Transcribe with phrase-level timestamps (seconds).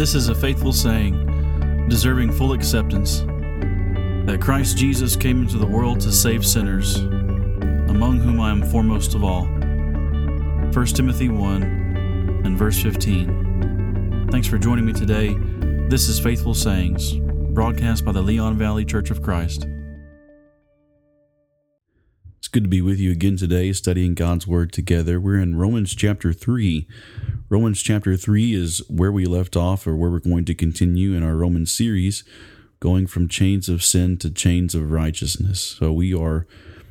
[0.00, 3.18] This is a faithful saying, deserving full acceptance,
[4.24, 9.14] that Christ Jesus came into the world to save sinners, among whom I am foremost
[9.14, 9.44] of all.
[9.44, 11.62] 1 Timothy 1
[12.46, 14.28] and verse 15.
[14.30, 15.36] Thanks for joining me today.
[15.90, 17.16] This is Faithful Sayings,
[17.52, 19.66] broadcast by the Leon Valley Church of Christ.
[22.52, 25.20] Good to be with you again today, studying God's Word together.
[25.20, 26.84] We're in Romans chapter 3.
[27.48, 31.22] Romans chapter 3 is where we left off, or where we're going to continue in
[31.22, 32.24] our Roman series,
[32.80, 35.60] going from chains of sin to chains of righteousness.
[35.78, 36.48] So we are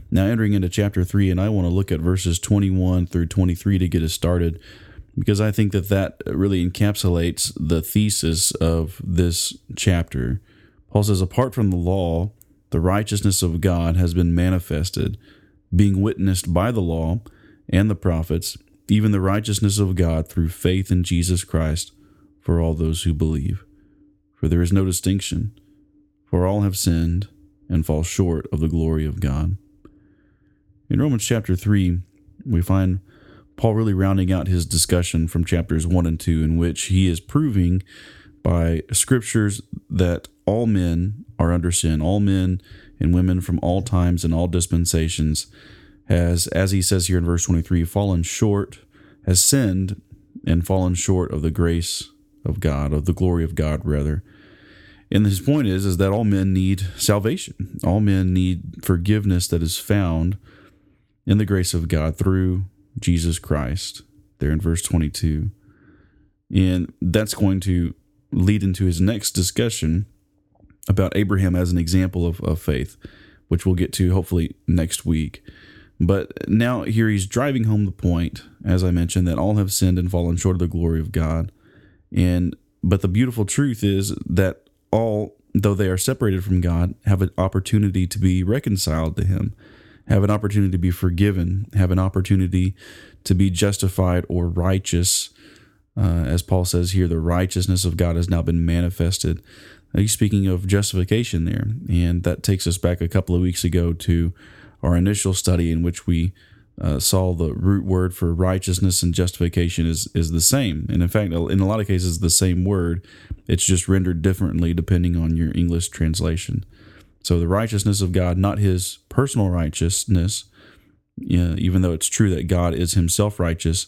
[0.09, 3.80] now entering into chapter 3, and I want to look at verses 21 through 23
[3.80, 4.62] to get us started,
[5.17, 10.39] because I think that that really encapsulates the thesis of this chapter.
[10.89, 12.31] Paul says, Apart from the law,
[12.70, 15.17] the righteousness of God has been manifested
[15.76, 17.20] being witnessed by the law
[17.70, 21.92] and the prophets, even the righteousness of God through faith in Jesus Christ
[22.39, 23.64] for all those who believe.
[24.36, 25.52] For there is no distinction,
[26.25, 27.28] for all have sinned
[27.67, 29.58] and fall short of the glory of God.
[30.90, 32.00] In Romans chapter 3,
[32.45, 33.00] we find
[33.58, 37.20] Paul really rounding out his discussion from chapters 1 and 2, in which he is
[37.20, 37.84] proving
[38.42, 42.62] by scriptures that all men are under sin, all men
[43.00, 45.47] and women from all times and all dispensations
[46.08, 48.80] has, as he says here in verse 23, fallen short,
[49.25, 50.02] has sinned
[50.45, 52.09] and fallen short of the grace
[52.45, 54.23] of God, of the glory of God, rather.
[55.11, 57.80] And his point is, is that all men need salvation.
[57.83, 60.38] All men need forgiveness that is found
[61.25, 62.66] in the grace of God through
[63.00, 64.02] Jesus Christ,
[64.39, 65.52] there in verse 22.
[66.53, 67.94] And that's going to
[68.31, 70.06] lead into his next discussion
[70.90, 72.98] about Abraham as an example of, of faith,
[73.48, 75.42] which we'll get to hopefully next week.
[76.00, 80.00] But now here he's driving home the point, as I mentioned, that all have sinned
[80.00, 81.52] and fallen short of the glory of God.
[82.14, 87.22] And but the beautiful truth is that all, though they are separated from God, have
[87.22, 89.53] an opportunity to be reconciled to Him,
[90.08, 92.75] have an opportunity to be forgiven, have an opportunity
[93.25, 95.30] to be justified or righteous.
[95.97, 99.44] Uh, as Paul says here, the righteousness of God has now been manifested.
[99.94, 103.94] He's speaking of justification there, and that takes us back a couple of weeks ago
[103.94, 104.33] to
[104.83, 106.31] our initial study in which we
[106.79, 111.09] uh, saw the root word for righteousness and justification is is the same, and in
[111.09, 113.05] fact, in a lot of cases, the same word.
[113.47, 116.63] It's just rendered differently depending on your English translation.
[117.23, 120.45] So the righteousness of God, not His personal righteousness,
[121.17, 123.88] you know, even though it's true that God is Himself righteous,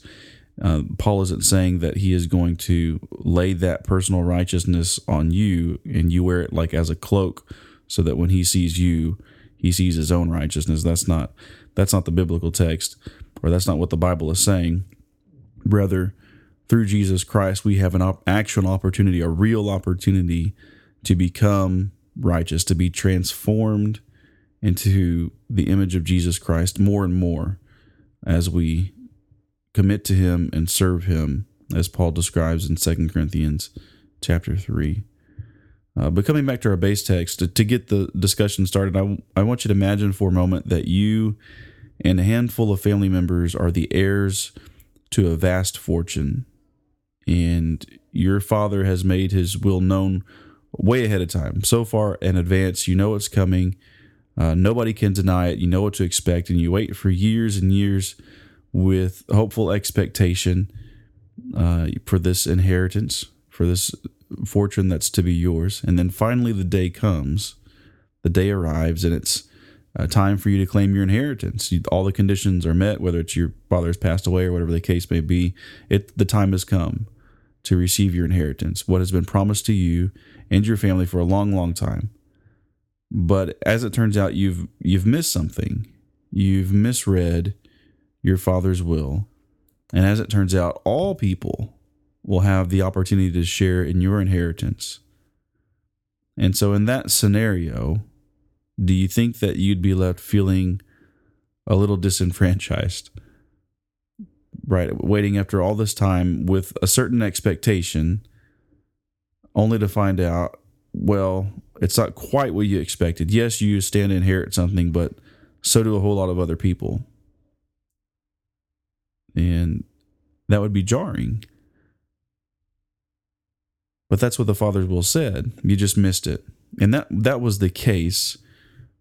[0.62, 5.80] uh, Paul isn't saying that he is going to lay that personal righteousness on you
[5.86, 7.52] and you wear it like as a cloak
[7.88, 9.18] so that when he sees you,
[9.58, 10.84] he sees his own righteousness.
[10.84, 11.34] That's not
[11.74, 12.96] that's not the biblical text
[13.42, 14.84] or that's not what the Bible is saying.
[15.66, 16.14] Rather,
[16.70, 20.54] through Jesus Christ, we have an op- actual opportunity, a real opportunity
[21.04, 24.00] to become righteous, to be transformed
[24.62, 27.60] into the image of Jesus Christ more and more
[28.26, 28.94] as we
[29.74, 31.46] commit to him and serve him
[31.76, 33.70] as paul describes in 2 corinthians
[34.22, 35.04] chapter 3
[36.00, 39.18] uh, but coming back to our base text to, to get the discussion started I,
[39.36, 41.38] I want you to imagine for a moment that you
[42.04, 44.52] and a handful of family members are the heirs
[45.12, 46.46] to a vast fortune.
[47.28, 50.24] And your father has made his will known
[50.78, 51.64] way ahead of time.
[51.64, 53.76] So far in advance you know it's coming.
[54.38, 55.60] Uh, nobody can deny it.
[55.60, 58.16] You know what to expect and you wait for years and years
[58.74, 60.72] with hopeful expectation
[61.56, 63.94] uh, for this inheritance, for this
[64.46, 65.84] fortune that's to be yours.
[65.86, 67.56] And then finally, the day comes,
[68.24, 69.44] the day arrives, and it's
[69.98, 71.72] uh, time for you to claim your inheritance.
[71.72, 74.72] You, all the conditions are met, whether it's your father has passed away or whatever
[74.72, 75.54] the case may be.
[75.90, 77.08] It the time has come
[77.64, 80.12] to receive your inheritance, what has been promised to you
[80.50, 82.10] and your family for a long, long time.
[83.12, 85.88] But as it turns out, you've you've missed something.
[86.32, 87.56] You've misread
[88.22, 89.28] your Father's will.
[89.94, 91.78] And as it turns out, all people
[92.24, 95.00] will have the opportunity to share in your inheritance.
[96.38, 98.04] And so, in that scenario,
[98.84, 100.82] do you think that you'd be left feeling
[101.68, 103.10] a little disenfranchised?
[104.66, 108.26] Right, waiting after all this time with a certain expectation,
[109.56, 110.60] only to find out,
[110.94, 111.52] well,
[111.82, 113.32] it's not quite what you expected.
[113.32, 115.14] Yes, you stand to inherit something, but
[115.62, 117.06] so do a whole lot of other people
[119.36, 119.84] and
[120.48, 121.44] that would be jarring.
[124.10, 125.54] But that's what the Father's will said.
[125.64, 126.44] You just missed it.
[126.80, 128.38] And that that was the case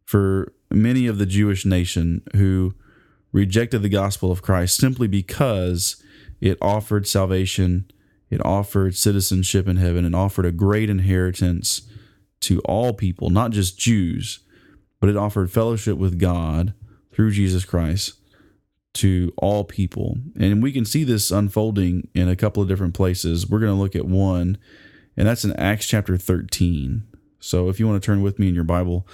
[0.05, 2.75] for many of the Jewish nation who
[3.33, 6.03] rejected the gospel of Christ simply because
[6.41, 7.91] it offered salvation
[8.31, 11.83] It offered citizenship in heaven and offered a great inheritance
[12.43, 14.39] to all people, not just Jews,
[15.01, 16.73] but it offered fellowship with God
[17.13, 18.15] through Jesus Christ
[18.95, 20.19] to all people.
[20.39, 23.49] And we can see this unfolding in a couple of different places.
[23.49, 24.59] We're going to look at one,
[25.17, 27.05] and that's in Acts chapter 13.
[27.39, 29.07] So if you want to turn with me in your Bible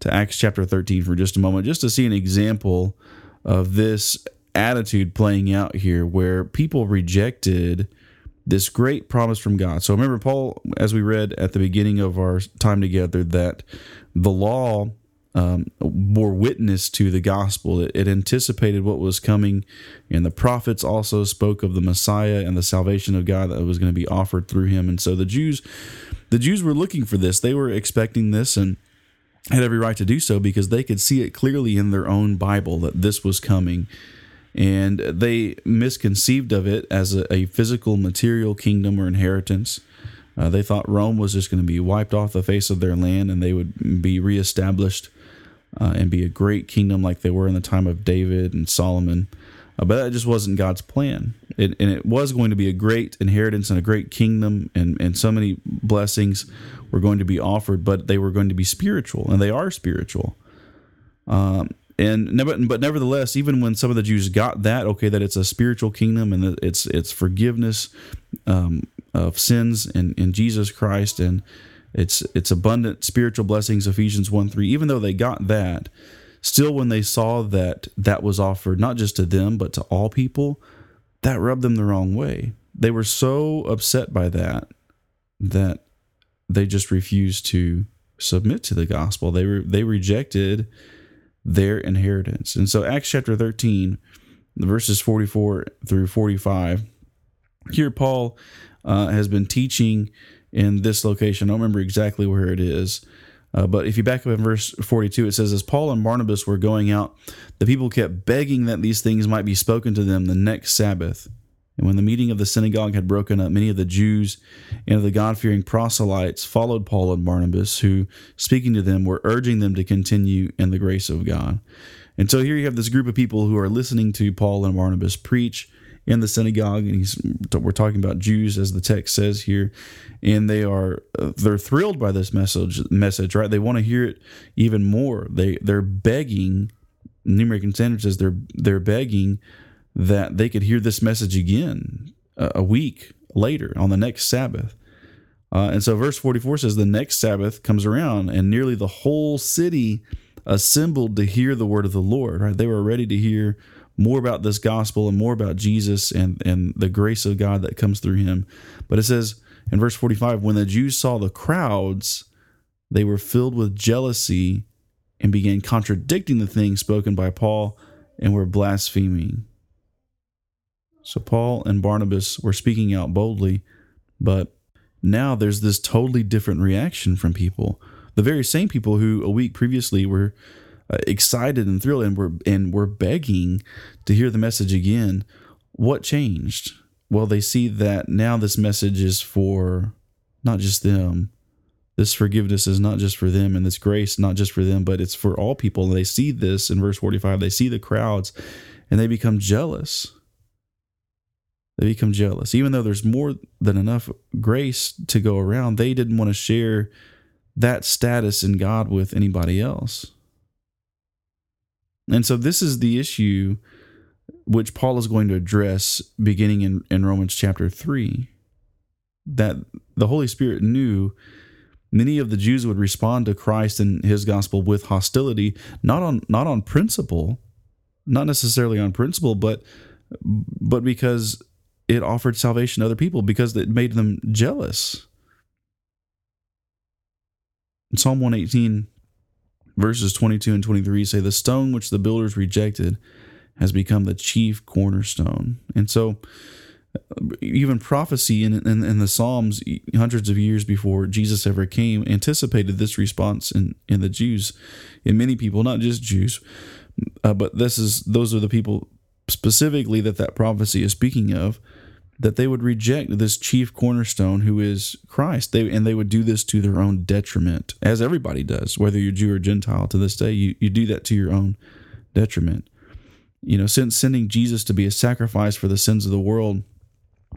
[0.00, 2.96] to Acts chapter 13 for just a moment, just to see an example
[3.44, 4.18] of this
[4.54, 7.88] attitude playing out here where people rejected
[8.46, 9.82] this great promise from God.
[9.82, 13.62] So remember, Paul, as we read at the beginning of our time together, that
[14.14, 14.90] the law
[15.34, 17.80] um, bore witness to the gospel.
[17.80, 19.64] It, it, anticipated what was coming,
[20.08, 23.78] and the prophets also spoke of the Messiah and the salvation of God that was
[23.78, 24.88] going to be offered through him.
[24.88, 25.60] And so the Jews,
[26.30, 27.40] the Jews were looking for this.
[27.40, 28.76] They were expecting this, and
[29.50, 32.36] had every right to do so because they could see it clearly in their own
[32.36, 33.86] Bible that this was coming.
[34.54, 39.80] And they misconceived of it as a, a physical, material kingdom or inheritance.
[40.36, 42.96] Uh, they thought Rome was just going to be wiped off the face of their
[42.96, 45.10] land and they would be reestablished
[45.80, 48.68] uh, and be a great kingdom like they were in the time of David and
[48.68, 49.28] Solomon.
[49.78, 51.34] Uh, but that just wasn't God's plan.
[51.56, 55.00] It, and it was going to be a great inheritance and a great kingdom, and,
[55.00, 56.50] and so many blessings
[56.90, 59.70] were going to be offered, but they were going to be spiritual, and they are
[59.70, 60.36] spiritual.
[61.26, 62.36] Um, and
[62.68, 65.90] but, nevertheless, even when some of the Jews got that, okay, that it's a spiritual
[65.90, 67.88] kingdom and it's it's forgiveness
[68.46, 71.42] um, of sins in, in Jesus Christ and
[71.94, 74.68] it's it's abundant spiritual blessings, Ephesians 1 3.
[74.68, 75.88] Even though they got that,
[76.42, 80.10] still when they saw that that was offered not just to them, but to all
[80.10, 80.60] people,
[81.22, 82.52] that rubbed them the wrong way.
[82.74, 84.68] They were so upset by that
[85.38, 85.84] that
[86.48, 87.86] they just refused to
[88.18, 89.30] submit to the gospel.
[89.30, 90.66] They they rejected
[91.44, 92.56] their inheritance.
[92.56, 93.98] And so Acts chapter 13,
[94.56, 96.84] the verses 44 through 45,
[97.70, 98.38] here Paul
[98.84, 100.10] uh, has been teaching
[100.54, 101.50] in this location.
[101.50, 103.04] I don't remember exactly where it is.
[103.52, 106.46] Uh, but if you back up in verse 42, it says, As Paul and Barnabas
[106.46, 107.14] were going out,
[107.58, 111.28] the people kept begging that these things might be spoken to them the next Sabbath.
[111.76, 114.38] And when the meeting of the synagogue had broken up, many of the Jews
[114.86, 119.20] and of the God fearing proselytes followed Paul and Barnabas, who, speaking to them, were
[119.24, 121.60] urging them to continue in the grace of God.
[122.16, 124.76] And so here you have this group of people who are listening to Paul and
[124.76, 125.68] Barnabas preach
[126.06, 127.20] in the synagogue, and he's
[127.52, 129.72] we're talking about Jews as the text says here,
[130.22, 133.50] and they are they're thrilled by this message message, right?
[133.50, 134.20] They want to hear it
[134.56, 135.26] even more.
[135.30, 136.72] They they're begging.
[137.24, 139.38] New American Standard says they're they're begging
[139.96, 144.76] that they could hear this message again a week later on the next Sabbath.
[145.52, 149.38] Uh, and so verse 44 says the next Sabbath comes around and nearly the whole
[149.38, 150.02] city
[150.44, 152.56] assembled to hear the word of the Lord, right?
[152.56, 153.56] They were ready to hear
[153.96, 157.76] more about this gospel and more about Jesus and, and the grace of God that
[157.76, 158.46] comes through him.
[158.88, 162.24] But it says in verse 45 when the Jews saw the crowds,
[162.90, 164.64] they were filled with jealousy
[165.20, 167.78] and began contradicting the things spoken by Paul
[168.18, 169.44] and were blaspheming.
[171.02, 173.62] So Paul and Barnabas were speaking out boldly,
[174.20, 174.56] but
[175.02, 177.80] now there's this totally different reaction from people.
[178.14, 180.34] The very same people who a week previously were
[180.90, 183.62] uh, excited and thrilled and were and were begging
[184.04, 185.24] to hear the message again.
[185.72, 186.72] What changed?
[187.10, 189.92] Well, they see that now this message is for
[190.42, 191.30] not just them.
[191.96, 195.00] This forgiveness is not just for them, and this grace not just for them, but
[195.00, 195.84] it's for all people.
[195.84, 197.38] And they see this in verse 45.
[197.38, 198.32] They see the crowds
[198.90, 200.12] and they become jealous.
[201.78, 202.54] They become jealous.
[202.54, 204.08] Even though there's more than enough
[204.40, 206.90] grace to go around, they didn't want to share
[207.56, 210.12] that status in God with anybody else.
[212.10, 213.56] And so this is the issue
[214.46, 218.28] which Paul is going to address beginning in, in Romans chapter 3
[219.26, 219.56] that
[219.96, 221.12] the Holy Spirit knew
[221.90, 226.20] many of the Jews would respond to Christ and his gospel with hostility, not on
[226.28, 227.40] not on principle,
[228.04, 229.62] not necessarily on principle, but
[230.60, 231.42] but because
[231.88, 235.06] it offered salvation to other people, because it made them jealous.
[237.90, 238.88] In Psalm 118,
[239.76, 242.98] verses 22 and 23 say, The stone which the builders rejected
[243.58, 245.58] has become the chief cornerstone.
[245.74, 246.16] And so,
[247.40, 249.62] even prophecy in, in, in, the Psalms,
[249.96, 254.52] hundreds of years before Jesus ever came, anticipated this response in, in the Jews,
[255.04, 256.40] in many people, not just Jews,
[257.24, 258.88] uh, but this is those are the people
[259.28, 261.58] specifically that that prophecy is speaking of
[262.24, 265.52] that they would reject this chief cornerstone who is Christ.
[265.52, 269.12] They and they would do this to their own detriment, as everybody does, whether you're
[269.12, 271.58] Jew or Gentile to this day, you, you do that to your own
[272.14, 272.70] detriment.
[273.42, 276.62] You know, since sending Jesus to be a sacrifice for the sins of the world,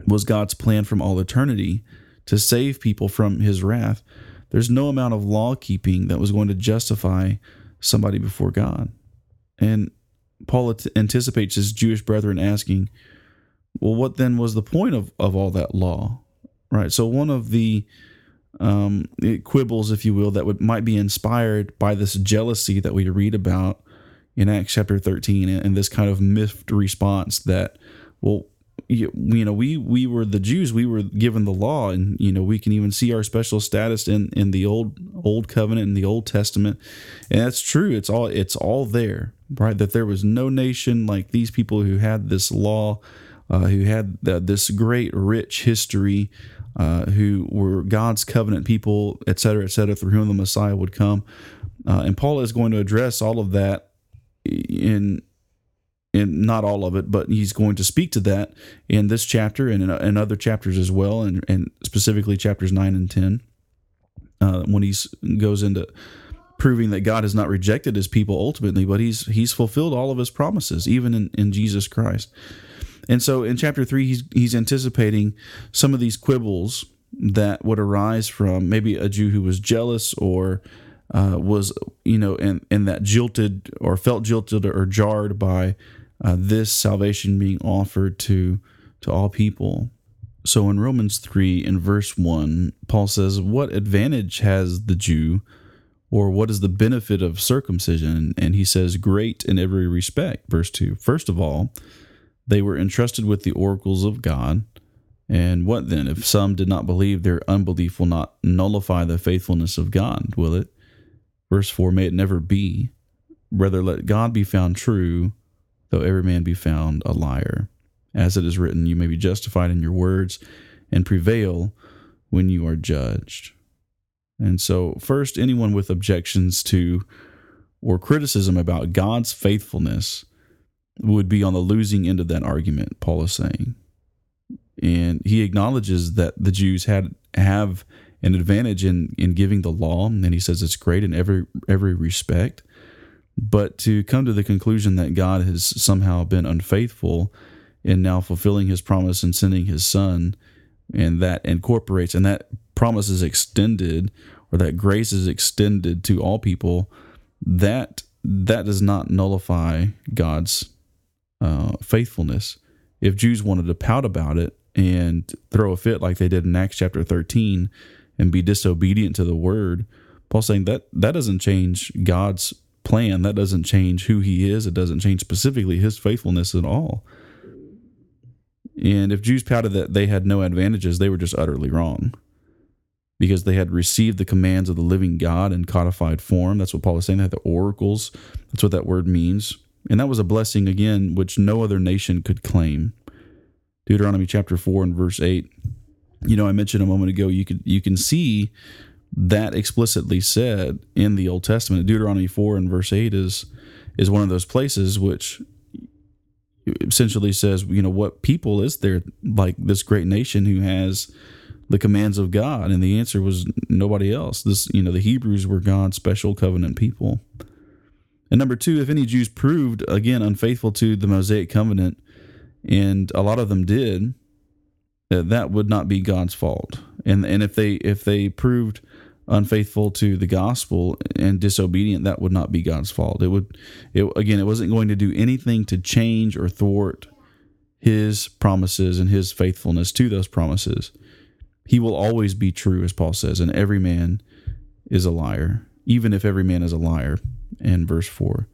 [0.06, 1.84] was God's plan from all eternity
[2.24, 4.02] to save people from his wrath.
[4.48, 7.34] There's no amount of law keeping that was going to justify
[7.78, 8.90] somebody before God.
[9.58, 9.90] And
[10.46, 12.88] Paul anticipates his Jewish brethren asking,
[13.80, 16.20] well, what then was the point of, of all that law?
[16.70, 16.92] Right.
[16.92, 17.86] So one of the
[18.60, 19.06] um,
[19.44, 23.34] quibbles, if you will, that would might be inspired by this jealousy that we read
[23.34, 23.82] about
[24.36, 27.76] in Acts chapter 13 and this kind of miffed response that,
[28.20, 28.46] well,
[28.88, 32.32] you, you know, we we were the Jews, we were given the law, and you
[32.32, 35.94] know, we can even see our special status in in the old old covenant in
[35.94, 36.78] the Old Testament,
[37.30, 37.90] and that's true.
[37.90, 39.76] It's all it's all there, right?
[39.76, 43.00] That there was no nation like these people who had this law,
[43.50, 46.30] uh, who had the, this great rich history
[46.76, 50.92] uh, who were God's covenant people, et cetera, et cetera, through whom the Messiah would
[50.92, 51.24] come.
[51.86, 53.90] Uh, and Paul is going to address all of that
[54.44, 55.22] in
[56.14, 58.52] in not all of it, but he's going to speak to that
[58.88, 62.94] in this chapter and in, in other chapters as well, and, and specifically chapters nine
[62.94, 63.42] and ten,
[64.40, 64.94] uh, when he
[65.36, 65.86] goes into
[66.58, 70.18] proving that God has not rejected His people ultimately, but He's He's fulfilled all of
[70.18, 72.32] His promises, even in, in Jesus Christ.
[73.08, 75.34] And so in chapter three, he's he's anticipating
[75.72, 80.62] some of these quibbles that would arise from maybe a Jew who was jealous or
[81.12, 81.72] uh, was
[82.04, 85.74] you know and and that jilted or felt jilted or jarred by
[86.22, 88.60] uh, this salvation being offered to
[89.00, 89.90] to all people.
[90.44, 95.42] So in Romans 3 in verse 1, Paul says, What advantage has the Jew,
[96.10, 98.32] or what is the benefit of circumcision?
[98.38, 100.48] And he says, Great in every respect.
[100.48, 100.94] Verse 2.
[100.94, 101.74] First of all,
[102.48, 104.64] they were entrusted with the oracles of God.
[105.28, 106.08] And what then?
[106.08, 110.54] If some did not believe, their unbelief will not nullify the faithfulness of God, will
[110.54, 110.68] it?
[111.50, 112.88] Verse 4 May it never be.
[113.52, 115.32] Rather, let God be found true,
[115.90, 117.68] though every man be found a liar.
[118.14, 120.38] As it is written, you may be justified in your words
[120.90, 121.74] and prevail
[122.30, 123.52] when you are judged.
[124.38, 127.04] And so, first, anyone with objections to
[127.82, 130.24] or criticism about God's faithfulness
[131.00, 133.74] would be on the losing end of that argument, Paul is saying.
[134.82, 137.84] And he acknowledges that the Jews had have
[138.22, 141.94] an advantage in, in giving the law, and he says it's great in every every
[141.94, 142.62] respect.
[143.36, 147.32] But to come to the conclusion that God has somehow been unfaithful
[147.84, 150.34] in now fulfilling his promise and sending his son,
[150.92, 154.10] and that incorporates and that promise is extended
[154.50, 156.90] or that grace is extended to all people,
[157.44, 160.70] that that does not nullify God's
[161.40, 162.58] uh, faithfulness.
[163.00, 166.56] If Jews wanted to pout about it and throw a fit like they did in
[166.56, 167.70] Acts chapter 13
[168.18, 169.86] and be disobedient to the word,
[170.28, 172.52] Paul's saying that that doesn't change God's
[172.84, 173.22] plan.
[173.22, 174.66] That doesn't change who he is.
[174.66, 177.04] It doesn't change specifically his faithfulness at all.
[178.82, 182.14] And if Jews pouted that they had no advantages, they were just utterly wrong
[183.18, 186.58] because they had received the commands of the living God in codified form.
[186.58, 187.18] That's what Paul is saying.
[187.18, 188.12] They had the oracles.
[188.52, 189.58] That's what that word means.
[189.90, 192.92] And that was a blessing, again, which no other nation could claim.
[193.86, 195.50] Deuteronomy chapter 4 and verse 8.
[196.26, 198.50] You know, I mentioned a moment ago, you could you can see
[199.16, 201.86] that explicitly said in the Old Testament.
[201.86, 203.46] Deuteronomy 4 and verse 8 is
[203.96, 205.40] is one of those places which
[206.80, 211.10] essentially says, you know, what people is there like this great nation who has
[211.68, 212.70] the commands of God?
[212.70, 214.42] And the answer was nobody else.
[214.42, 217.20] This, you know, the Hebrews were God's special covenant people.
[218.30, 222.02] And number two, if any Jews proved, again, unfaithful to the Mosaic covenant,
[222.68, 224.14] and a lot of them did,
[225.10, 226.80] that would not be God's fault.
[227.04, 228.80] And and if they if they proved
[229.26, 233.22] unfaithful to the gospel and disobedient, that would not be God's fault.
[233.22, 233.56] It would
[233.94, 237.06] it again, it wasn't going to do anything to change or thwart
[237.78, 240.90] his promises and his faithfulness to those promises.
[241.64, 244.20] He will always be true, as Paul says, and every man
[244.90, 247.18] is a liar, even if every man is a liar
[247.58, 248.46] in verse 4.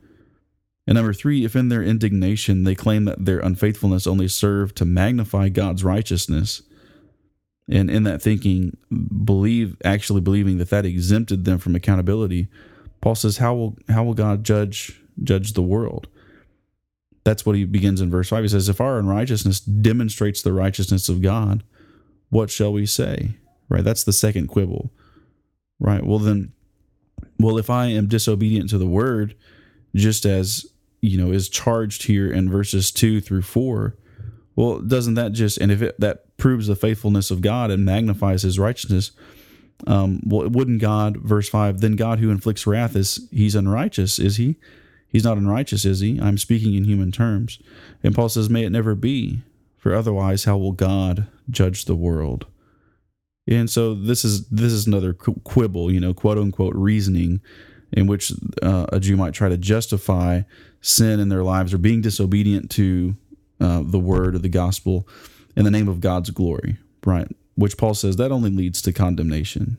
[0.86, 4.84] And number three, if in their indignation they claim that their unfaithfulness only served to
[4.84, 6.62] magnify God's righteousness,
[7.68, 8.76] and in that thinking,
[9.24, 12.48] believe actually believing that that exempted them from accountability,
[13.00, 16.06] Paul says, "How will how will God judge judge the world?"
[17.24, 18.44] That's what he begins in verse five.
[18.44, 21.64] He says, "If our unrighteousness demonstrates the righteousness of God,
[22.28, 23.38] what shall we say?"
[23.70, 23.82] Right.
[23.82, 24.92] That's the second quibble.
[25.80, 26.04] Right.
[26.04, 26.52] Well, then
[27.38, 29.34] well, if I am disobedient to the word,
[29.94, 30.66] just as
[31.00, 33.96] you know is charged here in verses two through four,
[34.56, 38.42] well, doesn't that just and if it, that proves the faithfulness of God and magnifies
[38.42, 39.12] His righteousness,
[39.86, 44.36] um, well, wouldn't God, verse five, then God who inflicts wrath is He's unrighteous, is
[44.36, 44.56] He?
[45.08, 46.18] He's not unrighteous, is He?
[46.20, 47.58] I'm speaking in human terms,
[48.02, 49.42] and Paul says, "May it never be."
[49.76, 52.46] For otherwise, how will God judge the world?
[53.46, 57.40] And so this is this is another quibble, you know, quote unquote reasoning,
[57.92, 58.32] in which
[58.62, 60.42] uh, a Jew might try to justify
[60.80, 63.16] sin in their lives or being disobedient to
[63.60, 65.06] uh, the word of the gospel
[65.56, 67.28] in the name of God's glory, right?
[67.54, 69.76] Which Paul says that only leads to condemnation.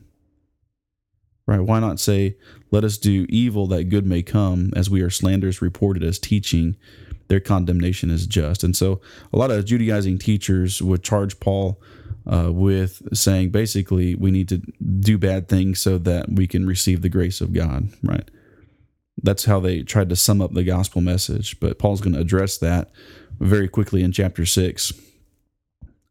[1.48, 1.60] Right?
[1.60, 2.38] Why not say,
[2.72, 6.75] let us do evil that good may come, as we are slanders reported as teaching,
[7.27, 8.63] their condemnation is just.
[8.63, 9.00] And so
[9.31, 11.79] a lot of Judaizing teachers would charge Paul
[12.27, 14.58] uh, with saying basically we need to
[15.00, 18.29] do bad things so that we can receive the grace of God, right?
[19.22, 21.60] That's how they tried to sum up the gospel message.
[21.60, 22.91] But Paul's going to address that
[23.39, 24.94] very quickly in chapter 6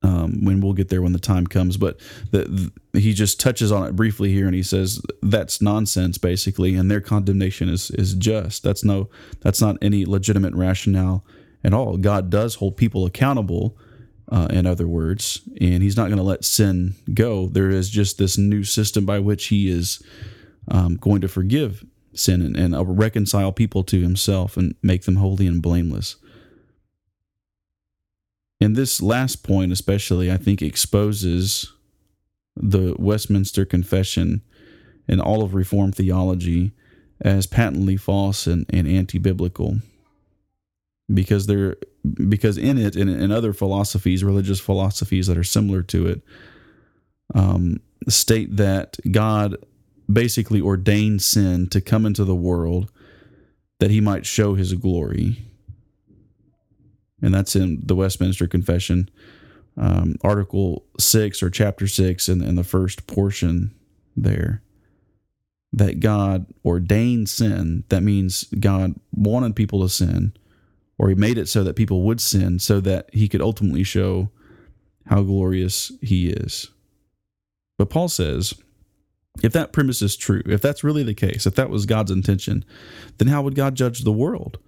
[0.05, 1.77] um, when we'll get there when the time comes.
[1.77, 1.99] But
[2.31, 6.75] the, the, he just touches on it briefly here, and he says that's nonsense, basically,
[6.75, 8.63] and their condemnation is is just.
[8.63, 9.09] That's no,
[9.41, 11.25] that's not any legitimate rationale
[11.65, 11.97] at all.
[11.97, 13.77] God does hold people accountable.
[14.29, 17.47] Uh, in other words, and he's not going to let sin go.
[17.47, 20.03] There is just this new system by which he is
[20.69, 25.17] um, going to forgive sin and, and uh, reconcile people to himself and make them
[25.17, 26.17] holy and blameless.
[28.61, 31.73] And this last point, especially, I think exposes
[32.57, 34.43] the Westminster Confession
[35.07, 36.73] and all of Reformed theology
[37.21, 39.81] as patently false and, and anti biblical.
[41.13, 41.77] Because they're
[42.29, 46.23] because in it and in other philosophies, religious philosophies that are similar to it,
[47.35, 49.57] um, state that God
[50.11, 52.91] basically ordained sin to come into the world
[53.81, 55.45] that he might show his glory
[57.25, 59.09] and that's in the Westminster Confession,
[59.79, 63.75] um, Article 6 or Chapter 6 in, in the first portion
[64.15, 64.63] there.
[65.73, 67.85] That God ordained sin.
[67.89, 70.35] That means God wanted people to sin,
[70.99, 74.31] or He made it so that people would sin so that He could ultimately show
[75.07, 76.71] how glorious He is.
[77.79, 78.55] But Paul says,
[79.43, 82.65] if that premise is true, if that's really the case, if that was God's intention,
[83.19, 84.59] then how would God judge the world?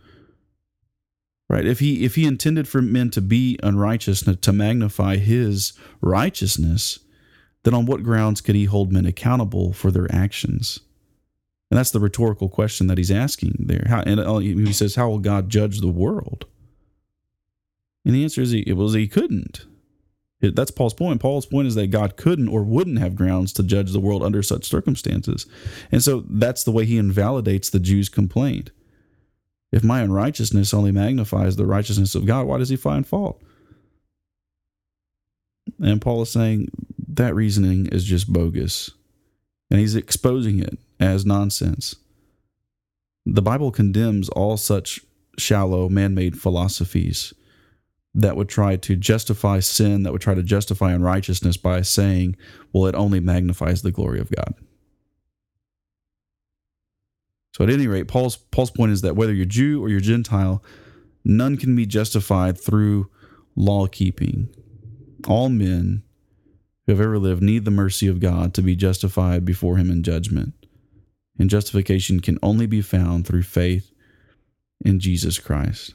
[1.49, 7.01] right if he if he intended for men to be unrighteous to magnify his righteousness
[7.63, 10.81] then on what grounds could he hold men accountable for their actions
[11.71, 13.87] and that's the rhetorical question that he's asking there.
[13.89, 16.47] How, and uh, he says how will god judge the world?
[18.05, 19.67] And the answer is he, it was he couldn't.
[20.41, 21.21] It, that's paul's point.
[21.21, 24.43] Paul's point is that god couldn't or wouldn't have grounds to judge the world under
[24.43, 25.47] such circumstances.
[25.91, 28.71] And so that's the way he invalidates the jews complaint.
[29.73, 33.43] If my unrighteousness only magnifies the righteousness of God, why does he find fault?
[35.81, 36.71] And Paul is saying
[37.09, 38.93] that reasoning is just bogus.
[39.69, 41.97] And he's exposing it as nonsense.
[43.25, 45.01] The Bible condemns all such
[45.39, 47.35] shallow man made philosophies
[48.15, 52.37] that would try to justify sin, that would try to justify unrighteousness by saying,
[52.73, 54.55] well, it only magnifies the glory of God.
[57.55, 60.63] So at any rate, Paul's Paul's point is that whether you're Jew or you're Gentile,
[61.25, 63.11] none can be justified through
[63.55, 64.49] law keeping.
[65.27, 66.03] All men
[66.87, 70.03] who have ever lived need the mercy of God to be justified before him in
[70.03, 70.66] judgment.
[71.39, 73.93] And justification can only be found through faith
[74.85, 75.95] in Jesus Christ.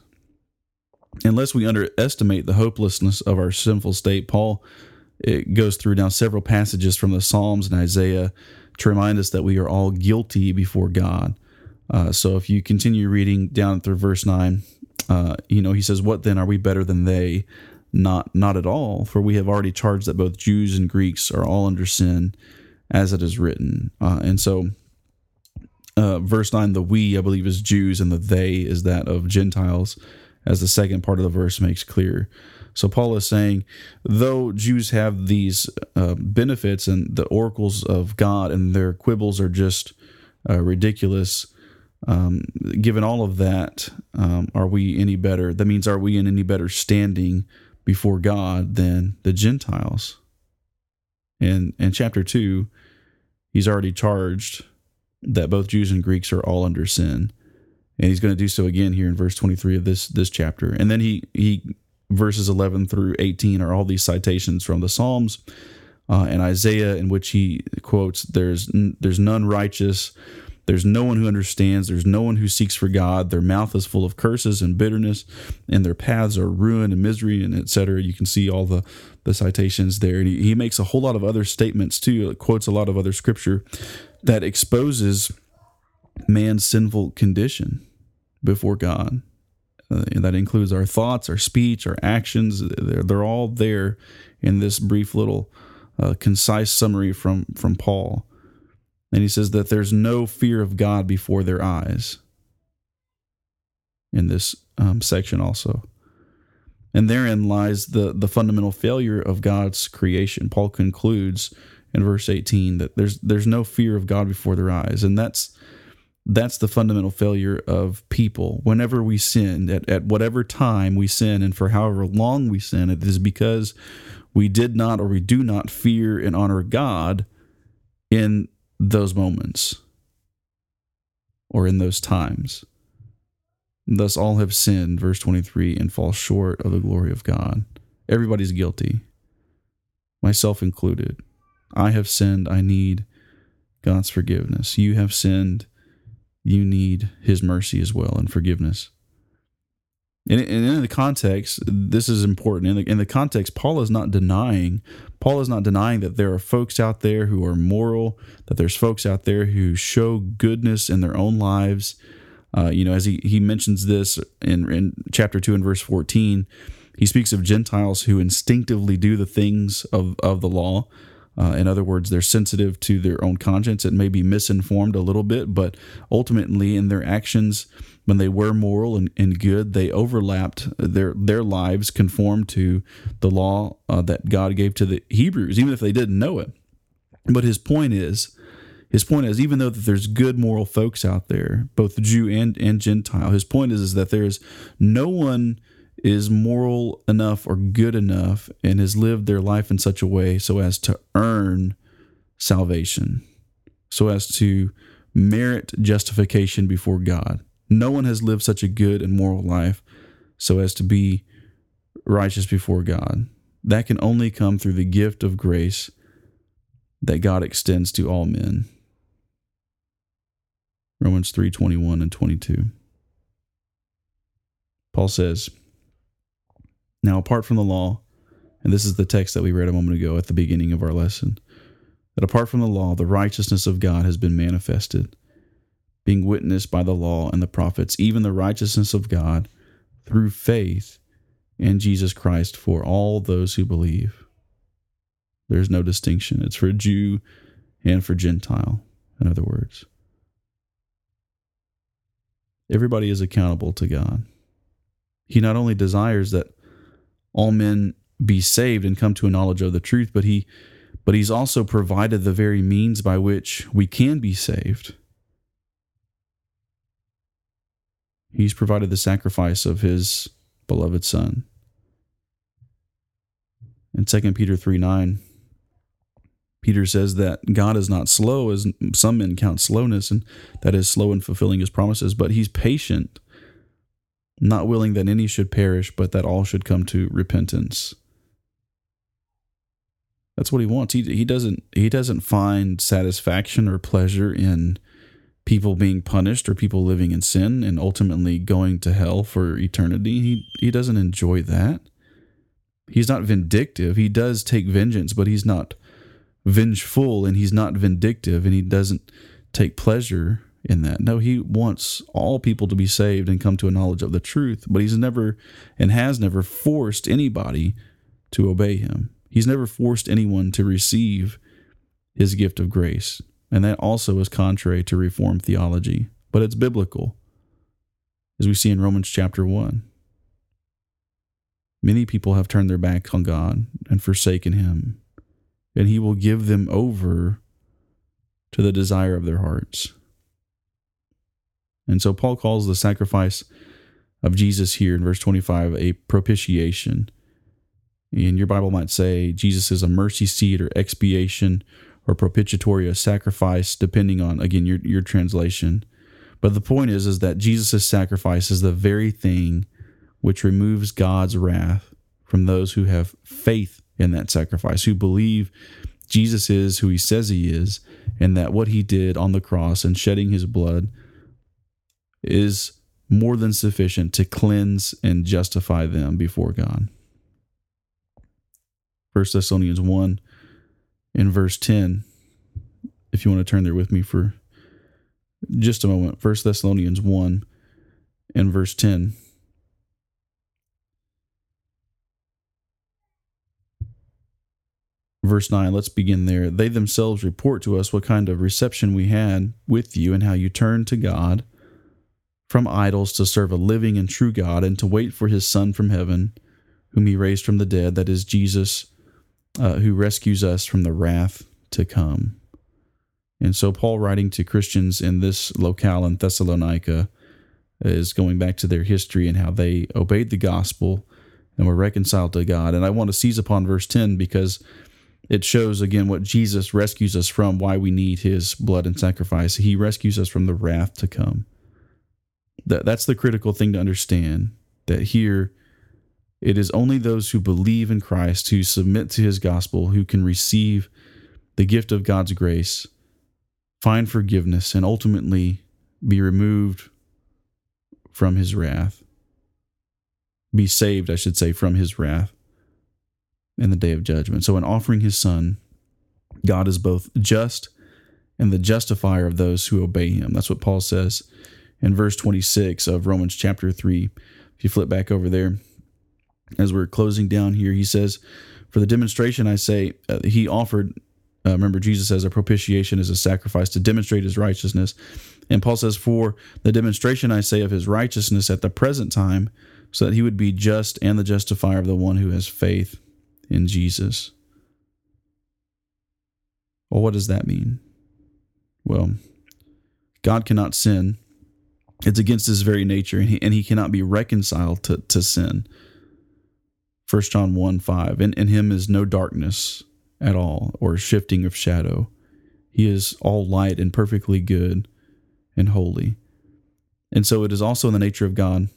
[1.24, 4.64] Unless we underestimate the hopelessness of our sinful state, Paul
[5.18, 8.32] it goes through now several passages from the Psalms and Isaiah
[8.78, 11.36] to remind us that we are all guilty before God
[11.92, 14.62] uh, so if you continue reading down through verse 9,
[15.08, 17.44] uh, you know, he says, What then are we better than they?
[17.92, 21.44] Not, not at all, for we have already charged that both Jews and Greeks are
[21.44, 22.34] all under sin,
[22.90, 23.90] as it is written.
[24.00, 24.70] Uh, and so,
[25.96, 29.28] uh, verse 9, the we, I believe, is Jews, and the they is that of
[29.28, 29.98] Gentiles,
[30.46, 32.28] as the second part of the verse makes clear.
[32.74, 33.64] So Paul is saying,
[34.02, 39.48] though Jews have these uh, benefits and the oracles of God, and their quibbles are
[39.48, 39.92] just
[40.48, 41.46] uh, ridiculous,
[42.06, 42.42] um,
[42.80, 45.52] given all of that, um, are we any better?
[45.52, 47.44] That means, are we in any better standing
[47.84, 50.18] before God than the Gentiles?
[51.38, 52.68] And in chapter 2,
[53.52, 54.64] he's already charged
[55.22, 57.32] that both Jews and Greeks are all under sin.
[57.98, 60.72] And he's going to do so again here in verse 23 of this this chapter.
[60.72, 61.74] And then he he
[62.10, 65.38] verses 11 through 18 are all these citations from the Psalms
[66.08, 70.12] uh, and Isaiah in which he quotes there's there's none righteous
[70.66, 71.88] there's no one who understands.
[71.88, 73.30] There's no one who seeks for God.
[73.30, 75.24] Their mouth is full of curses and bitterness,
[75.68, 78.00] and their paths are ruin and misery, and etc.
[78.00, 78.84] You can see all the,
[79.24, 80.18] the citations there.
[80.18, 82.96] And he, he makes a whole lot of other statements too, quotes a lot of
[82.96, 83.64] other scripture
[84.22, 85.32] that exposes
[86.28, 87.86] man's sinful condition
[88.42, 89.22] before God.
[89.90, 92.60] Uh, that includes our thoughts, our speech, our actions.
[92.60, 93.98] They're, they're all there
[94.40, 95.52] in this brief little
[95.98, 98.26] uh, concise summary from, from Paul.
[99.12, 102.18] And he says that there's no fear of God before their eyes
[104.12, 105.82] in this um, section also.
[106.94, 110.48] And therein lies the, the fundamental failure of God's creation.
[110.48, 111.54] Paul concludes
[111.94, 115.02] in verse 18 that there's there's no fear of God before their eyes.
[115.04, 115.56] And that's
[116.24, 118.60] that's the fundamental failure of people.
[118.62, 122.90] Whenever we sin, at, at whatever time we sin, and for however long we sin,
[122.90, 123.74] it is because
[124.32, 127.26] we did not or we do not fear and honor God
[128.10, 129.76] in those moments
[131.50, 132.64] or in those times.
[133.86, 137.64] Thus, all have sinned, verse 23, and fall short of the glory of God.
[138.08, 139.00] Everybody's guilty,
[140.22, 141.20] myself included.
[141.74, 142.48] I have sinned.
[142.48, 143.04] I need
[143.82, 144.78] God's forgiveness.
[144.78, 145.66] You have sinned
[146.44, 148.90] you need his mercy as well and forgiveness.
[150.28, 152.70] And, in the context, this is important.
[152.70, 154.82] In the, in the context, Paul is not denying.
[155.18, 158.18] Paul is not denying that there are folks out there who are moral.
[158.46, 161.96] That there's folks out there who show goodness in their own lives.
[162.56, 166.46] Uh, you know, as he he mentions this in in chapter two and verse fourteen,
[166.96, 170.86] he speaks of Gentiles who instinctively do the things of of the law.
[171.36, 173.84] Uh, in other words, they're sensitive to their own conscience.
[173.84, 175.76] It may be misinformed a little bit, but
[176.10, 177.66] ultimately, in their actions,
[178.04, 182.82] when they were moral and, and good, they overlapped their their lives conformed to
[183.20, 186.52] the law uh, that God gave to the Hebrews, even if they didn't know it.
[187.26, 188.36] But his point is,
[188.90, 192.58] his point is, even though that there's good moral folks out there, both Jew and
[192.58, 194.38] and Gentile, his point is is that there is
[194.78, 195.58] no one
[195.98, 200.38] is moral enough or good enough and has lived their life in such a way
[200.38, 201.76] so as to earn
[202.38, 203.22] salvation,
[203.90, 204.72] so as to
[205.14, 207.40] merit justification before God.
[207.68, 209.82] No one has lived such a good and moral life
[210.38, 211.24] so as to be
[212.04, 213.28] righteous before God.
[213.62, 215.90] That can only come through the gift of grace
[217.00, 218.64] that God extends to all men.
[221.00, 222.66] Romans 3:21 and 22.
[224.92, 225.50] Paul says,
[227.02, 228.00] now, apart from the law,
[228.62, 230.82] and this is the text that we read a moment ago at the beginning of
[230.82, 231.38] our lesson,
[232.14, 235.16] that apart from the law, the righteousness of God has been manifested,
[236.04, 239.48] being witnessed by the law and the prophets, even the righteousness of God
[240.06, 240.98] through faith
[241.58, 244.24] in Jesus Christ for all those who believe.
[245.48, 246.42] There's no distinction.
[246.42, 247.20] It's for Jew
[247.84, 248.80] and for Gentile,
[249.20, 249.84] in other words.
[252.70, 254.24] Everybody is accountable to God.
[255.26, 256.54] He not only desires that
[257.32, 260.46] all men be saved and come to a knowledge of the truth, but he
[261.04, 264.94] but he's also provided the very means by which we can be saved.
[268.32, 270.28] He's provided the sacrifice of his
[270.66, 271.44] beloved son.
[273.94, 275.18] In 2 Peter 3 9,
[276.62, 280.24] Peter says that God is not slow, as some men count slowness, and
[280.62, 283.18] that is slow in fulfilling his promises, but he's patient
[284.42, 287.94] not willing that any should perish, but that all should come to repentance.
[290.36, 290.94] That's what he wants.
[290.94, 294.78] He he doesn't he doesn't find satisfaction or pleasure in
[295.44, 300.20] people being punished or people living in sin and ultimately going to hell for eternity.
[300.20, 301.82] He he doesn't enjoy that.
[302.90, 303.96] He's not vindictive.
[303.96, 305.74] He does take vengeance, but he's not
[306.44, 309.12] vengeful and he's not vindictive and he doesn't
[309.52, 311.00] take pleasure in that.
[311.00, 314.20] No, he wants all people to be saved and come to a knowledge of the
[314.20, 315.36] truth, but he's never
[315.78, 317.74] and has never forced anybody
[318.32, 319.10] to obey him.
[319.28, 321.38] He's never forced anyone to receive
[322.14, 323.20] his gift of grace.
[323.50, 327.16] And that also is contrary to Reformed theology, but it's biblical,
[328.40, 329.82] as we see in Romans chapter 1.
[331.82, 335.00] Many people have turned their back on God and forsaken him,
[335.74, 337.40] and he will give them over
[338.52, 339.92] to the desire of their hearts.
[341.86, 343.44] And so Paul calls the sacrifice
[344.22, 347.10] of Jesus here in verse 25 a propitiation.
[348.12, 351.64] And your Bible might say Jesus is a mercy seat or expiation
[352.06, 355.84] or propitiatory, a sacrifice, depending on, again, your, your translation.
[356.40, 359.66] But the point is, is that Jesus' sacrifice is the very thing
[360.20, 365.50] which removes God's wrath from those who have faith in that sacrifice, who believe
[366.08, 367.80] Jesus is who he says he is,
[368.20, 370.88] and that what he did on the cross and shedding his blood
[372.22, 372.72] is
[373.08, 376.88] more than sufficient to cleanse and justify them before God.
[379.12, 380.20] 1 Thessalonians 1
[381.14, 382.04] in verse 10.
[383.12, 384.34] If you want to turn there with me for
[385.50, 387.44] just a moment, 1 Thessalonians 1
[388.34, 389.14] and verse 10.
[395.24, 396.50] verse 9, let's begin there.
[396.50, 400.32] They themselves report to us what kind of reception we had with you and how
[400.32, 401.44] you turned to God
[402.52, 405.72] from idols to serve a living and true God and to wait for his Son
[405.72, 406.34] from heaven,
[406.90, 408.88] whom he raised from the dead, that is Jesus,
[409.58, 412.36] uh, who rescues us from the wrath to come.
[413.40, 417.08] And so, Paul, writing to Christians in this locale in Thessalonica,
[417.80, 421.06] is going back to their history and how they obeyed the gospel
[421.56, 422.74] and were reconciled to God.
[422.74, 424.62] And I want to seize upon verse 10 because
[425.30, 429.56] it shows again what Jesus rescues us from, why we need his blood and sacrifice.
[429.56, 431.46] He rescues us from the wrath to come.
[432.66, 434.50] That, that's the critical thing to understand
[434.86, 435.52] that here
[436.40, 440.24] it is only those who believe in Christ, who submit to his gospel, who can
[440.24, 440.90] receive
[441.56, 442.86] the gift of God's grace,
[443.80, 445.62] find forgiveness, and ultimately
[446.06, 446.90] be removed
[448.10, 449.02] from his wrath.
[450.54, 452.32] Be saved, I should say, from his wrath
[453.56, 454.44] in the day of judgment.
[454.44, 455.58] So, in offering his son,
[456.44, 457.68] God is both just
[458.38, 460.32] and the justifier of those who obey him.
[460.32, 461.22] That's what Paul says
[461.82, 464.08] in verse 26 of Romans chapter 3.
[464.56, 465.58] If you flip back over there,
[466.58, 468.20] as we're closing down here, he says,
[468.70, 470.94] For the demonstration, I say, uh, he offered,
[471.44, 474.94] uh, remember, Jesus says a propitiation is a sacrifice to demonstrate his righteousness.
[475.50, 479.50] And Paul says, For the demonstration, I say, of his righteousness at the present time,
[479.90, 482.98] so that he would be just and the justifier of the one who has faith
[483.50, 484.30] in Jesus.
[486.88, 487.80] Well, what does that mean?
[488.84, 489.12] Well,
[490.22, 491.18] God cannot sin.
[492.04, 495.66] It's against his very nature, and he, and he cannot be reconciled to, to sin.
[497.08, 498.20] 1 John 1 5.
[498.20, 499.82] In, in him is no darkness
[500.20, 502.08] at all, or shifting of shadow.
[502.70, 504.88] He is all light and perfectly good
[505.56, 506.16] and holy.
[507.12, 508.68] And so it is also in the nature of God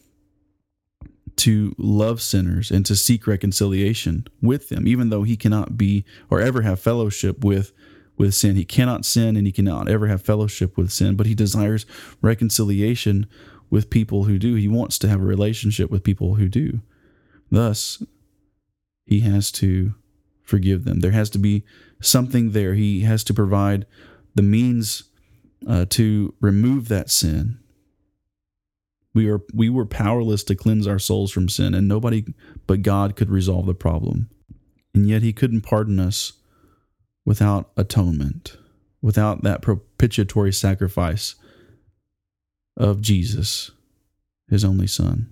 [1.37, 6.41] to love sinners and to seek reconciliation with them, even though he cannot be or
[6.41, 7.71] ever have fellowship with
[8.17, 8.55] with sin.
[8.55, 11.85] He cannot sin and he cannot ever have fellowship with sin, but he desires
[12.21, 13.27] reconciliation
[13.69, 14.55] with people who do.
[14.55, 16.81] He wants to have a relationship with people who do.
[17.51, 18.01] Thus,
[19.05, 19.95] he has to
[20.43, 20.99] forgive them.
[20.99, 21.63] There has to be
[22.01, 22.73] something there.
[22.73, 23.85] He has to provide
[24.35, 25.03] the means
[25.67, 27.59] uh, to remove that sin
[29.15, 32.25] we are we were powerless to cleanse our souls from sin, and nobody
[32.67, 34.29] but God could resolve the problem.
[34.93, 36.33] And yet he couldn't pardon us
[37.25, 38.57] without atonement,
[39.01, 41.35] without that propitiatory sacrifice
[42.77, 43.71] of Jesus,
[44.49, 45.31] his only son.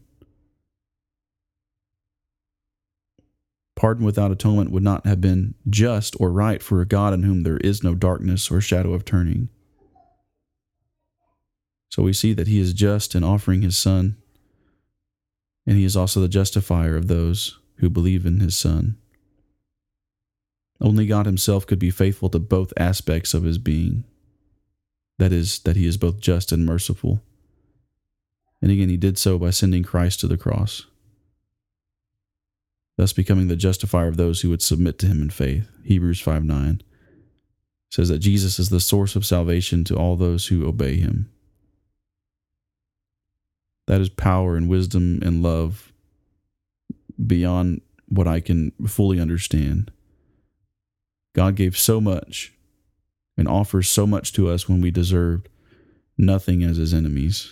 [3.75, 7.43] Pardon without atonement would not have been just or right for a God in whom
[7.43, 9.49] there is no darkness or shadow of turning.
[11.89, 14.17] So we see that he is just in offering his son,
[15.67, 18.97] and he is also the justifier of those who believe in his son.
[20.83, 24.03] Only God himself could be faithful to both aspects of his being.
[25.17, 27.21] That is, that he is both just and merciful.
[28.61, 30.85] And again, he did so by sending Christ to the cross,
[32.97, 35.69] thus becoming the justifier of those who would submit to him in faith.
[35.85, 36.81] Hebrews 5 9
[37.89, 41.29] says that Jesus is the source of salvation to all those who obey him.
[43.87, 45.93] That is power and wisdom and love
[47.25, 49.91] beyond what I can fully understand.
[51.33, 52.53] God gave so much
[53.37, 55.49] and offers so much to us when we deserved
[56.17, 57.51] nothing as his enemies.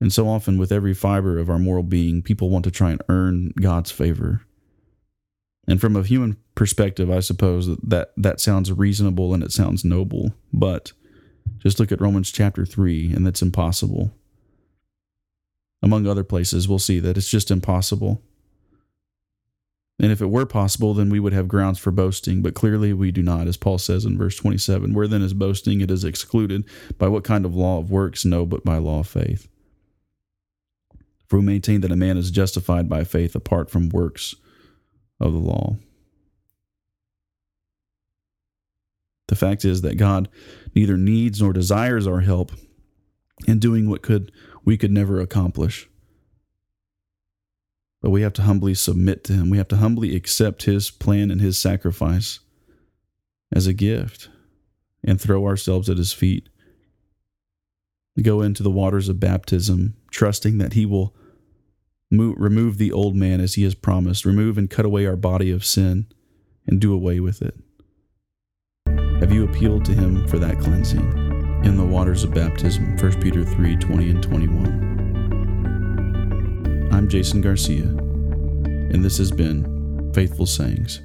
[0.00, 3.02] And so often, with every fiber of our moral being, people want to try and
[3.08, 4.42] earn God's favor.
[5.66, 9.84] And from a human perspective, I suppose that that, that sounds reasonable and it sounds
[9.84, 10.34] noble.
[10.52, 10.92] But
[11.58, 14.12] just look at Romans chapter 3, and that's impossible.
[15.82, 18.20] Among other places, we'll see that it's just impossible.
[20.00, 23.12] And if it were possible, then we would have grounds for boasting, but clearly we
[23.12, 24.92] do not, as Paul says in verse 27.
[24.92, 25.80] Where then is boasting?
[25.80, 26.64] It is excluded.
[26.98, 28.24] By what kind of law of works?
[28.24, 29.48] No, but by law of faith.
[31.28, 34.34] For we maintain that a man is justified by faith apart from works
[35.20, 35.76] of the law.
[39.28, 40.28] The fact is that God
[40.74, 42.52] neither needs nor desires our help
[43.46, 44.32] in doing what could
[44.64, 45.88] we could never accomplish.
[48.04, 49.48] But we have to humbly submit to him.
[49.48, 52.40] We have to humbly accept his plan and his sacrifice
[53.50, 54.28] as a gift
[55.02, 56.50] and throw ourselves at his feet.
[58.22, 61.16] Go into the waters of baptism, trusting that he will
[62.10, 65.50] move, remove the old man as he has promised, remove and cut away our body
[65.50, 66.06] of sin
[66.66, 67.54] and do away with it.
[69.20, 72.98] Have you appealed to him for that cleansing in the waters of baptism?
[72.98, 74.93] 1 Peter 3 20 and 21.
[77.04, 81.02] I'm Jason Garcia, and this has been faithful sayings.